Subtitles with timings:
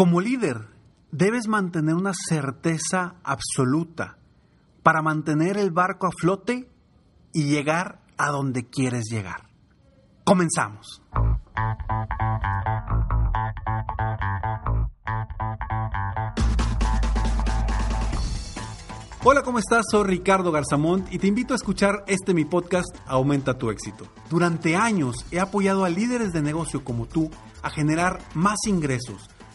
[0.00, 0.66] Como líder,
[1.12, 4.16] debes mantener una certeza absoluta
[4.82, 6.70] para mantener el barco a flote
[7.34, 9.50] y llegar a donde quieres llegar.
[10.24, 11.02] Comenzamos.
[19.22, 19.84] Hola, ¿cómo estás?
[19.90, 24.06] Soy Ricardo Garzamont y te invito a escuchar este mi podcast Aumenta tu éxito.
[24.30, 27.30] Durante años he apoyado a líderes de negocio como tú
[27.60, 29.28] a generar más ingresos,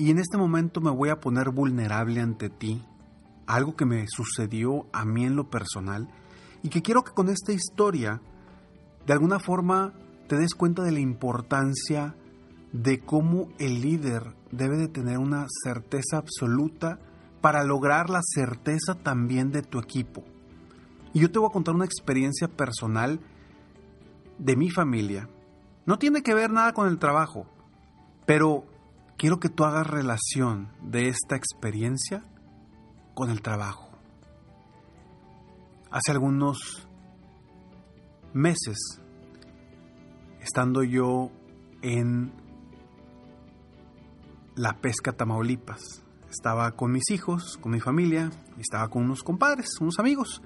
[0.00, 2.82] y en este momento me voy a poner vulnerable ante ti,
[3.46, 6.08] algo que me sucedió a mí en lo personal
[6.62, 8.22] y que quiero que con esta historia
[9.06, 9.92] de alguna forma
[10.26, 12.14] te des cuenta de la importancia
[12.72, 16.98] de cómo el líder debe de tener una certeza absoluta
[17.42, 20.24] para lograr la certeza también de tu equipo.
[21.12, 23.20] Y yo te voy a contar una experiencia personal
[24.38, 25.28] de mi familia.
[25.84, 27.44] No tiene que ver nada con el trabajo,
[28.24, 28.64] pero
[29.20, 32.24] quiero que tú hagas relación de esta experiencia
[33.12, 33.90] con el trabajo.
[35.90, 36.88] Hace algunos
[38.32, 38.78] meses,
[40.40, 41.30] estando yo
[41.82, 42.32] en
[44.56, 46.02] la pesca Tamaulipas.
[46.30, 50.40] Estaba con mis hijos, con mi familia, estaba con unos compadres, unos amigos.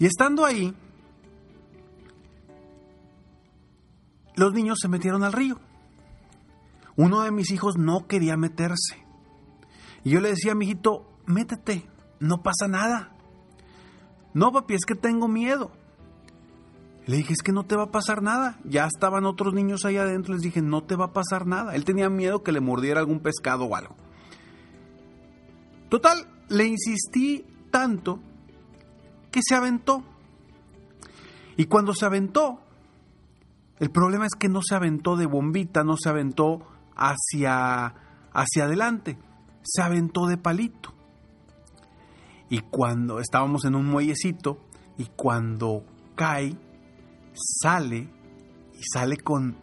[0.00, 0.74] Y estando ahí,
[4.34, 5.60] los niños se metieron al río.
[6.96, 9.04] Uno de mis hijos no quería meterse.
[10.02, 11.88] Y yo le decía a mi hijito, métete,
[12.20, 13.12] no pasa nada.
[14.32, 15.72] No, papi, es que tengo miedo.
[17.06, 18.58] Le dije, es que no te va a pasar nada.
[18.64, 20.34] Ya estaban otros niños ahí adentro.
[20.34, 21.74] Les dije, no te va a pasar nada.
[21.74, 23.94] Él tenía miedo que le mordiera algún pescado o algo.
[25.88, 28.20] Total, le insistí tanto
[29.30, 30.02] que se aventó.
[31.56, 32.60] Y cuando se aventó,
[33.78, 37.94] el problema es que no se aventó de bombita, no se aventó hacia,
[38.32, 39.18] hacia adelante,
[39.62, 40.94] se aventó de palito.
[42.48, 44.58] Y cuando estábamos en un muellecito
[44.96, 46.56] y cuando cae,
[47.34, 48.08] sale
[48.72, 49.56] y sale con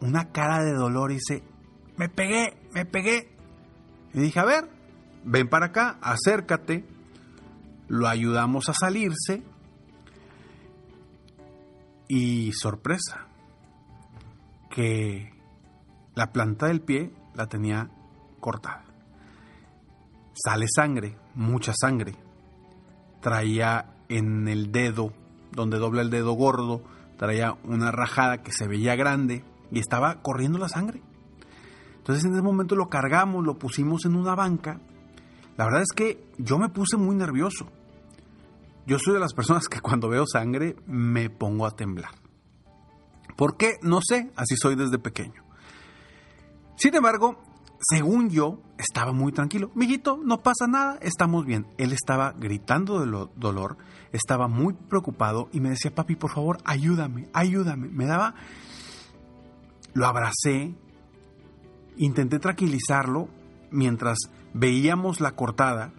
[0.00, 1.42] una cara de dolor y dice,
[1.96, 3.34] me pegué, me pegué.
[4.12, 4.70] Y dije, a ver,
[5.24, 6.84] ven para acá, acércate,
[7.88, 9.42] lo ayudamos a salirse
[12.08, 13.26] y sorpresa,
[14.70, 15.35] que
[16.16, 17.90] la planta del pie la tenía
[18.40, 18.84] cortada.
[20.32, 22.14] Sale sangre, mucha sangre.
[23.20, 25.12] Traía en el dedo,
[25.52, 26.82] donde dobla el dedo gordo,
[27.18, 31.02] traía una rajada que se veía grande y estaba corriendo la sangre.
[31.98, 34.80] Entonces en ese momento lo cargamos, lo pusimos en una banca.
[35.58, 37.66] La verdad es que yo me puse muy nervioso.
[38.86, 42.12] Yo soy de las personas que cuando veo sangre me pongo a temblar.
[43.36, 43.74] ¿Por qué?
[43.82, 45.45] No sé, así soy desde pequeño.
[46.76, 47.36] Sin embargo,
[47.80, 49.70] según yo, estaba muy tranquilo.
[49.74, 51.66] Mijito, no pasa nada, estamos bien.
[51.78, 53.76] Él estaba gritando de dolor,
[54.12, 57.88] estaba muy preocupado y me decía, papi, por favor, ayúdame, ayúdame.
[57.88, 58.34] Me daba,
[59.94, 60.74] lo abracé,
[61.96, 63.28] intenté tranquilizarlo
[63.70, 64.18] mientras
[64.52, 65.92] veíamos la cortada.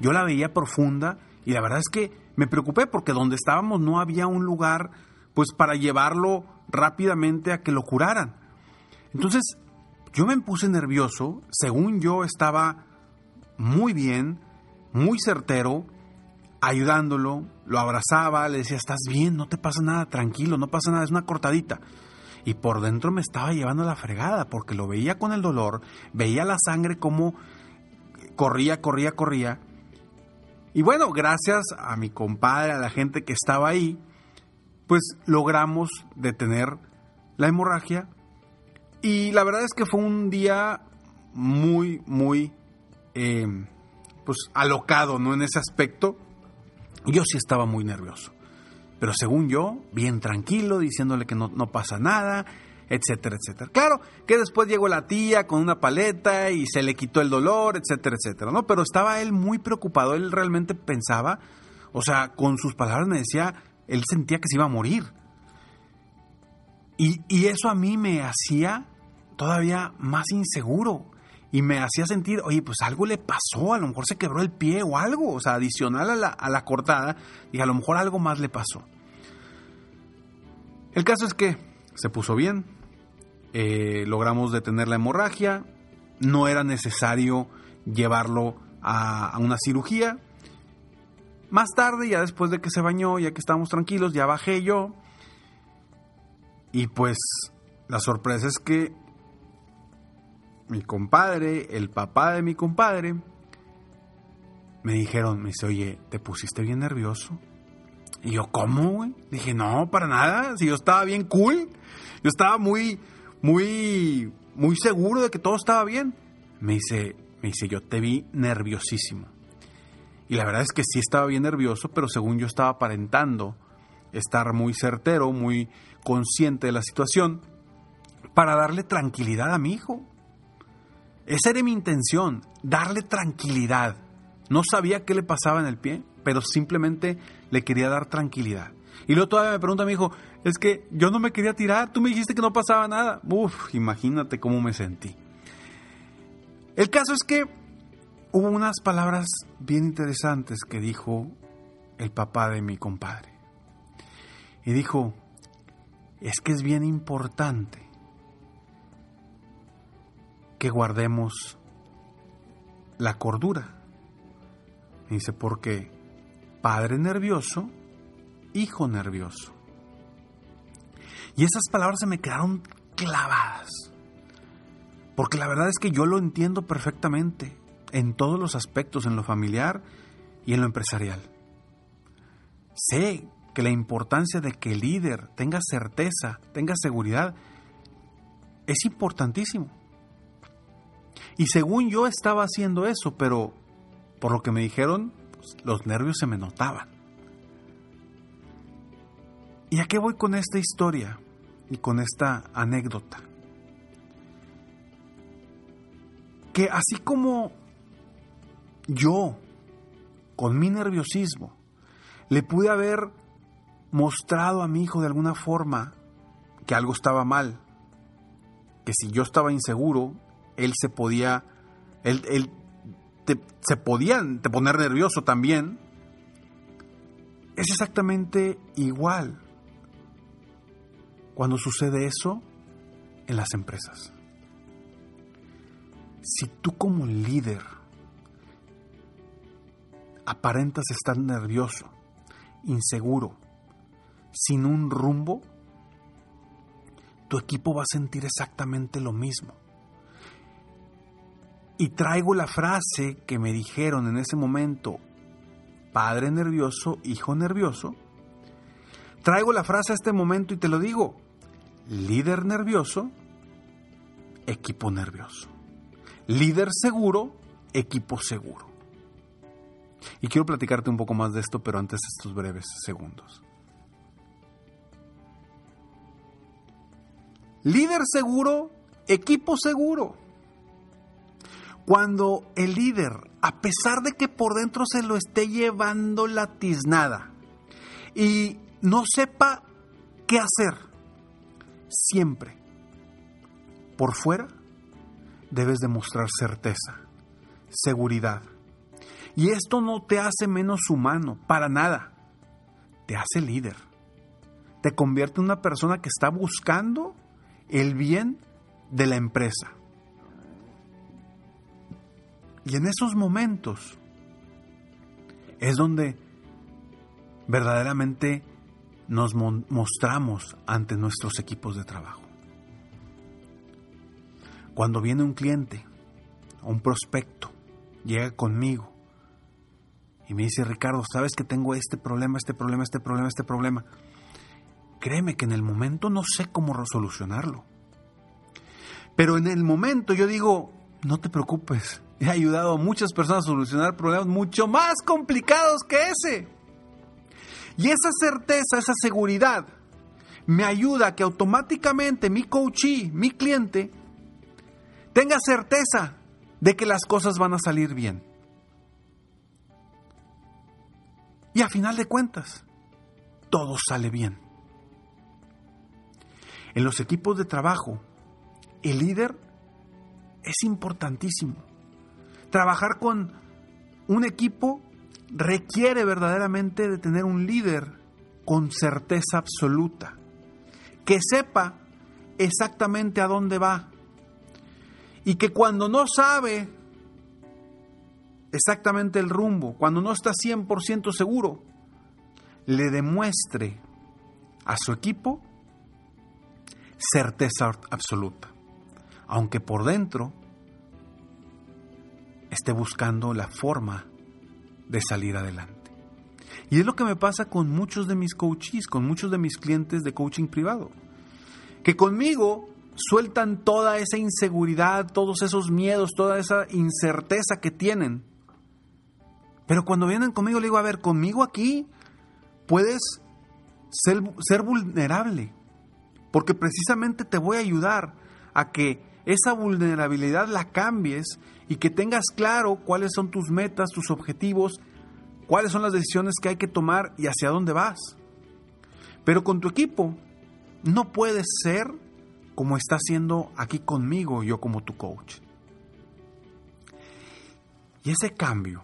[0.00, 4.00] Yo la veía profunda y la verdad es que me preocupé porque donde estábamos no
[4.00, 4.90] había un lugar
[5.34, 8.36] pues para llevarlo rápidamente a que lo curaran.
[9.12, 9.42] Entonces
[10.12, 12.84] yo me puse nervioso, según yo estaba
[13.58, 14.40] muy bien,
[14.92, 15.86] muy certero,
[16.60, 21.04] ayudándolo, lo abrazaba, le decía, estás bien, no te pasa nada, tranquilo, no pasa nada,
[21.04, 21.80] es una cortadita.
[22.44, 25.82] Y por dentro me estaba llevando la fregada, porque lo veía con el dolor,
[26.12, 27.34] veía la sangre como
[28.34, 29.60] corría, corría, corría.
[30.72, 33.98] Y bueno, gracias a mi compadre, a la gente que estaba ahí,
[34.86, 36.78] pues logramos detener
[37.36, 38.08] la hemorragia
[39.02, 40.82] y la verdad es que fue un día
[41.32, 42.52] muy, muy,
[43.14, 43.46] eh,
[44.24, 45.34] pues, alocado, ¿no?
[45.34, 46.16] En ese aspecto.
[47.06, 48.32] Yo sí estaba muy nervioso.
[48.98, 52.44] Pero según yo, bien tranquilo, diciéndole que no, no pasa nada,
[52.90, 53.70] etcétera, etcétera.
[53.72, 57.78] Claro que después llegó la tía con una paleta y se le quitó el dolor,
[57.78, 58.66] etcétera, etcétera, ¿no?
[58.66, 61.38] Pero estaba él muy preocupado, él realmente pensaba,
[61.92, 63.54] o sea, con sus palabras me decía,
[63.86, 65.04] él sentía que se iba a morir.
[67.02, 68.84] Y, y eso a mí me hacía
[69.36, 71.06] todavía más inseguro
[71.50, 74.50] y me hacía sentir, oye, pues algo le pasó, a lo mejor se quebró el
[74.50, 77.16] pie o algo, o sea, adicional a la, a la cortada,
[77.52, 78.84] y a lo mejor algo más le pasó.
[80.92, 81.56] El caso es que
[81.94, 82.66] se puso bien,
[83.54, 85.64] eh, logramos detener la hemorragia,
[86.18, 87.48] no era necesario
[87.86, 90.18] llevarlo a, a, una cirugía.
[91.48, 94.99] Más tarde, ya después de que se bañó, ya que estábamos tranquilos, ya bajé yo.
[96.72, 97.18] Y pues
[97.88, 98.92] la sorpresa es que
[100.68, 103.14] mi compadre, el papá de mi compadre,
[104.82, 107.38] me dijeron, me dice, oye, ¿te pusiste bien nervioso?
[108.22, 109.14] Y yo, ¿cómo, güey?
[109.30, 111.68] Dije, no, para nada, si yo estaba bien cool,
[112.22, 113.00] yo estaba muy,
[113.42, 116.14] muy, muy seguro de que todo estaba bien.
[116.60, 119.26] Me dice, me dice, yo te vi nerviosísimo.
[120.28, 123.56] Y la verdad es que sí estaba bien nervioso, pero según yo estaba aparentando
[124.12, 125.68] estar muy certero, muy
[126.04, 127.40] consciente de la situación,
[128.34, 130.06] para darle tranquilidad a mi hijo.
[131.26, 133.96] Esa era mi intención, darle tranquilidad.
[134.48, 137.18] No sabía qué le pasaba en el pie, pero simplemente
[137.50, 138.72] le quería dar tranquilidad.
[139.06, 140.12] Y luego todavía me pregunta mi hijo,
[140.44, 143.20] es que yo no me quería tirar, tú me dijiste que no pasaba nada.
[143.28, 145.16] Uf, imagínate cómo me sentí.
[146.76, 147.44] El caso es que
[148.32, 149.26] hubo unas palabras
[149.58, 151.26] bien interesantes que dijo
[151.98, 153.29] el papá de mi compadre.
[154.64, 155.14] Y dijo,
[156.20, 157.88] es que es bien importante
[160.58, 161.58] que guardemos
[162.98, 163.82] la cordura.
[165.08, 165.90] Dice, porque
[166.60, 167.70] padre nervioso,
[168.52, 169.54] hijo nervioso.
[171.36, 172.62] Y esas palabras se me quedaron
[172.94, 173.70] clavadas.
[175.16, 177.56] Porque la verdad es que yo lo entiendo perfectamente
[177.92, 179.82] en todos los aspectos, en lo familiar
[180.44, 181.20] y en lo empresarial.
[182.74, 187.34] Sé que la importancia de que el líder tenga certeza, tenga seguridad,
[188.66, 189.68] es importantísimo.
[191.36, 193.52] Y según yo estaba haciendo eso, pero
[194.20, 196.88] por lo que me dijeron, pues, los nervios se me notaban.
[199.70, 201.18] ¿Y a qué voy con esta historia
[201.70, 203.18] y con esta anécdota?
[206.52, 207.52] Que así como
[208.88, 209.36] yo,
[210.34, 211.56] con mi nerviosismo,
[212.28, 213.10] le pude haber
[213.90, 215.94] mostrado a mi hijo de alguna forma
[216.66, 217.58] que algo estaba mal,
[218.84, 220.14] que si yo estaba inseguro,
[220.56, 221.44] él se podía,
[222.04, 222.50] él, él
[223.60, 225.78] se podía te poner nervioso también,
[227.56, 229.38] es exactamente igual
[231.34, 232.42] cuando sucede eso
[233.26, 234.12] en las empresas.
[236.22, 237.62] Si tú como líder
[240.26, 241.90] aparentas estar nervioso,
[242.64, 243.36] inseguro,
[244.32, 245.40] sin un rumbo,
[247.28, 249.54] tu equipo va a sentir exactamente lo mismo.
[251.78, 254.98] Y traigo la frase que me dijeron en ese momento,
[255.92, 257.94] padre nervioso, hijo nervioso.
[259.22, 261.16] Traigo la frase a este momento y te lo digo,
[261.88, 263.10] líder nervioso,
[264.46, 265.48] equipo nervioso.
[266.26, 267.34] Líder seguro,
[267.72, 268.66] equipo seguro.
[270.20, 273.42] Y quiero platicarte un poco más de esto, pero antes estos breves segundos.
[277.62, 278.70] Líder seguro,
[279.06, 280.16] equipo seguro
[281.90, 287.32] cuando el líder, a pesar de que por dentro se lo esté llevando la tiznada
[288.14, 289.64] y no sepa
[290.28, 290.78] qué hacer,
[291.88, 292.56] siempre,
[293.96, 294.46] por fuera,
[295.50, 297.00] debes demostrar certeza,
[297.68, 298.42] seguridad.
[299.34, 302.12] Y esto no te hace menos humano, para nada.
[303.08, 303.74] Te hace líder.
[304.80, 307.16] Te convierte en una persona que está buscando
[307.70, 308.38] el bien
[308.90, 309.72] de la empresa.
[312.64, 313.98] Y en esos momentos
[315.58, 316.16] es donde
[317.48, 318.42] verdaderamente
[319.08, 322.22] nos mostramos ante nuestros equipos de trabajo.
[324.74, 325.84] Cuando viene un cliente
[326.62, 327.50] un prospecto,
[328.04, 328.92] llega conmigo
[330.28, 333.84] y me dice, Ricardo, sabes que tengo este problema, este problema, este problema, este problema.
[335.00, 337.64] Créeme que en el momento no sé cómo solucionarlo.
[339.16, 343.48] Pero en el momento yo digo, no te preocupes, he ayudado a muchas personas a
[343.48, 346.48] solucionar problemas mucho más complicados que ese.
[347.76, 349.66] Y esa certeza, esa seguridad,
[350.46, 353.90] me ayuda a que automáticamente mi coachee, mi cliente,
[355.14, 356.14] tenga certeza
[356.60, 358.22] de que las cosas van a salir bien.
[361.54, 362.64] Y a final de cuentas,
[363.48, 364.49] todo sale bien.
[366.74, 368.00] En los equipos de trabajo,
[368.82, 369.36] el líder
[370.42, 371.56] es importantísimo.
[372.50, 373.32] Trabajar con
[374.08, 374.80] un equipo
[375.30, 378.00] requiere verdaderamente de tener un líder
[378.44, 380.16] con certeza absoluta,
[381.04, 381.74] que sepa
[382.38, 383.90] exactamente a dónde va
[385.24, 386.68] y que cuando no sabe
[388.52, 391.62] exactamente el rumbo, cuando no está 100% seguro,
[392.66, 393.78] le demuestre
[394.64, 395.40] a su equipo
[397.00, 398.52] certeza absoluta,
[399.26, 400.32] aunque por dentro
[402.50, 404.06] esté buscando la forma
[404.88, 405.90] de salir adelante.
[406.68, 409.56] Y es lo que me pasa con muchos de mis coaches, con muchos de mis
[409.56, 410.90] clientes de coaching privado,
[411.82, 418.24] que conmigo sueltan toda esa inseguridad, todos esos miedos, toda esa incerteza que tienen.
[419.66, 421.86] Pero cuando vienen conmigo, le digo, a ver, conmigo aquí
[422.66, 423.00] puedes
[423.90, 425.54] ser, ser vulnerable,
[426.30, 428.14] porque precisamente te voy a ayudar
[428.54, 434.10] a que esa vulnerabilidad la cambies y que tengas claro cuáles son tus metas, tus
[434.10, 434.80] objetivos,
[435.46, 437.98] cuáles son las decisiones que hay que tomar y hacia dónde vas.
[439.24, 440.16] Pero con tu equipo
[440.82, 441.86] no puedes ser
[442.54, 445.36] como está haciendo aquí conmigo yo como tu coach.
[448.02, 448.82] Y ese cambio,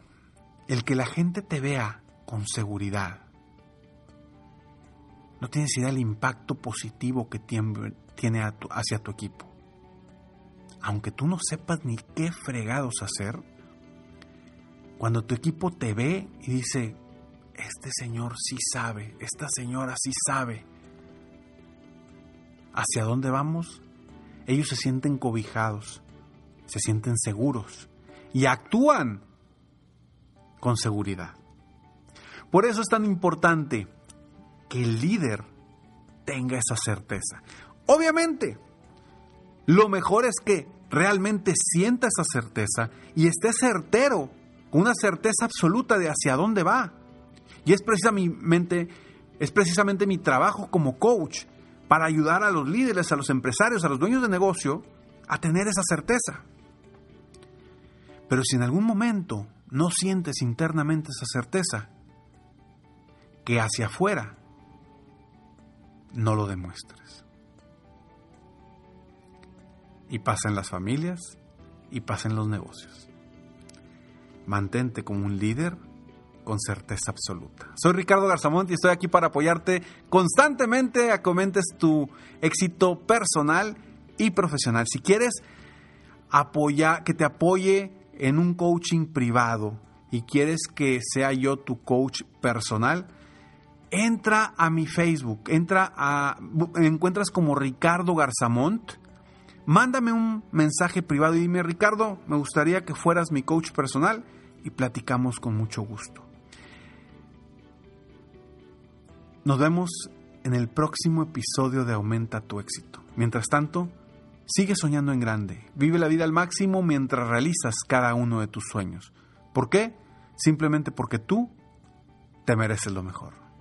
[0.68, 3.25] el que la gente te vea con seguridad,
[5.40, 9.46] no tienes idea del impacto positivo que tiene hacia tu equipo.
[10.80, 13.42] Aunque tú no sepas ni qué fregados hacer,
[14.98, 16.96] cuando tu equipo te ve y dice,
[17.54, 20.64] este señor sí sabe, esta señora sí sabe
[22.72, 23.82] hacia dónde vamos,
[24.46, 26.02] ellos se sienten cobijados,
[26.66, 27.88] se sienten seguros
[28.32, 29.22] y actúan
[30.60, 31.34] con seguridad.
[32.50, 33.88] Por eso es tan importante
[34.68, 35.44] que el líder
[36.24, 37.42] tenga esa certeza.
[37.86, 38.58] Obviamente,
[39.66, 44.30] lo mejor es que realmente sienta esa certeza y esté certero,
[44.70, 46.92] con una certeza absoluta de hacia dónde va.
[47.64, 48.88] Y es precisamente,
[49.38, 51.44] es precisamente mi trabajo como coach
[51.88, 54.82] para ayudar a los líderes, a los empresarios, a los dueños de negocio
[55.28, 56.44] a tener esa certeza.
[58.28, 61.90] Pero si en algún momento no sientes internamente esa certeza,
[63.44, 64.36] que hacia afuera
[66.12, 67.24] no lo demuestres.
[70.08, 71.20] Y pasa en las familias
[71.90, 73.08] y pasa en los negocios.
[74.46, 75.76] Mantente como un líder
[76.44, 77.72] con certeza absoluta.
[77.74, 82.08] Soy Ricardo Garzamont y estoy aquí para apoyarte constantemente a comentes tu
[82.40, 83.76] éxito personal
[84.16, 84.86] y profesional.
[84.88, 85.42] Si quieres
[86.30, 89.78] apoyar, que te apoye en un coaching privado
[90.10, 93.08] y quieres que sea yo tu coach personal,
[93.90, 96.38] entra a mi Facebook, entra a,
[96.76, 98.92] encuentras como Ricardo Garzamont,
[99.64, 104.24] mándame un mensaje privado y dime, Ricardo, me gustaría que fueras mi coach personal
[104.64, 106.22] y platicamos con mucho gusto.
[109.44, 110.10] Nos vemos
[110.42, 113.02] en el próximo episodio de Aumenta tu éxito.
[113.16, 113.88] Mientras tanto,
[114.44, 118.64] sigue soñando en grande, vive la vida al máximo mientras realizas cada uno de tus
[118.64, 119.12] sueños.
[119.54, 119.96] ¿Por qué?
[120.36, 121.50] Simplemente porque tú
[122.44, 123.45] te mereces lo mejor.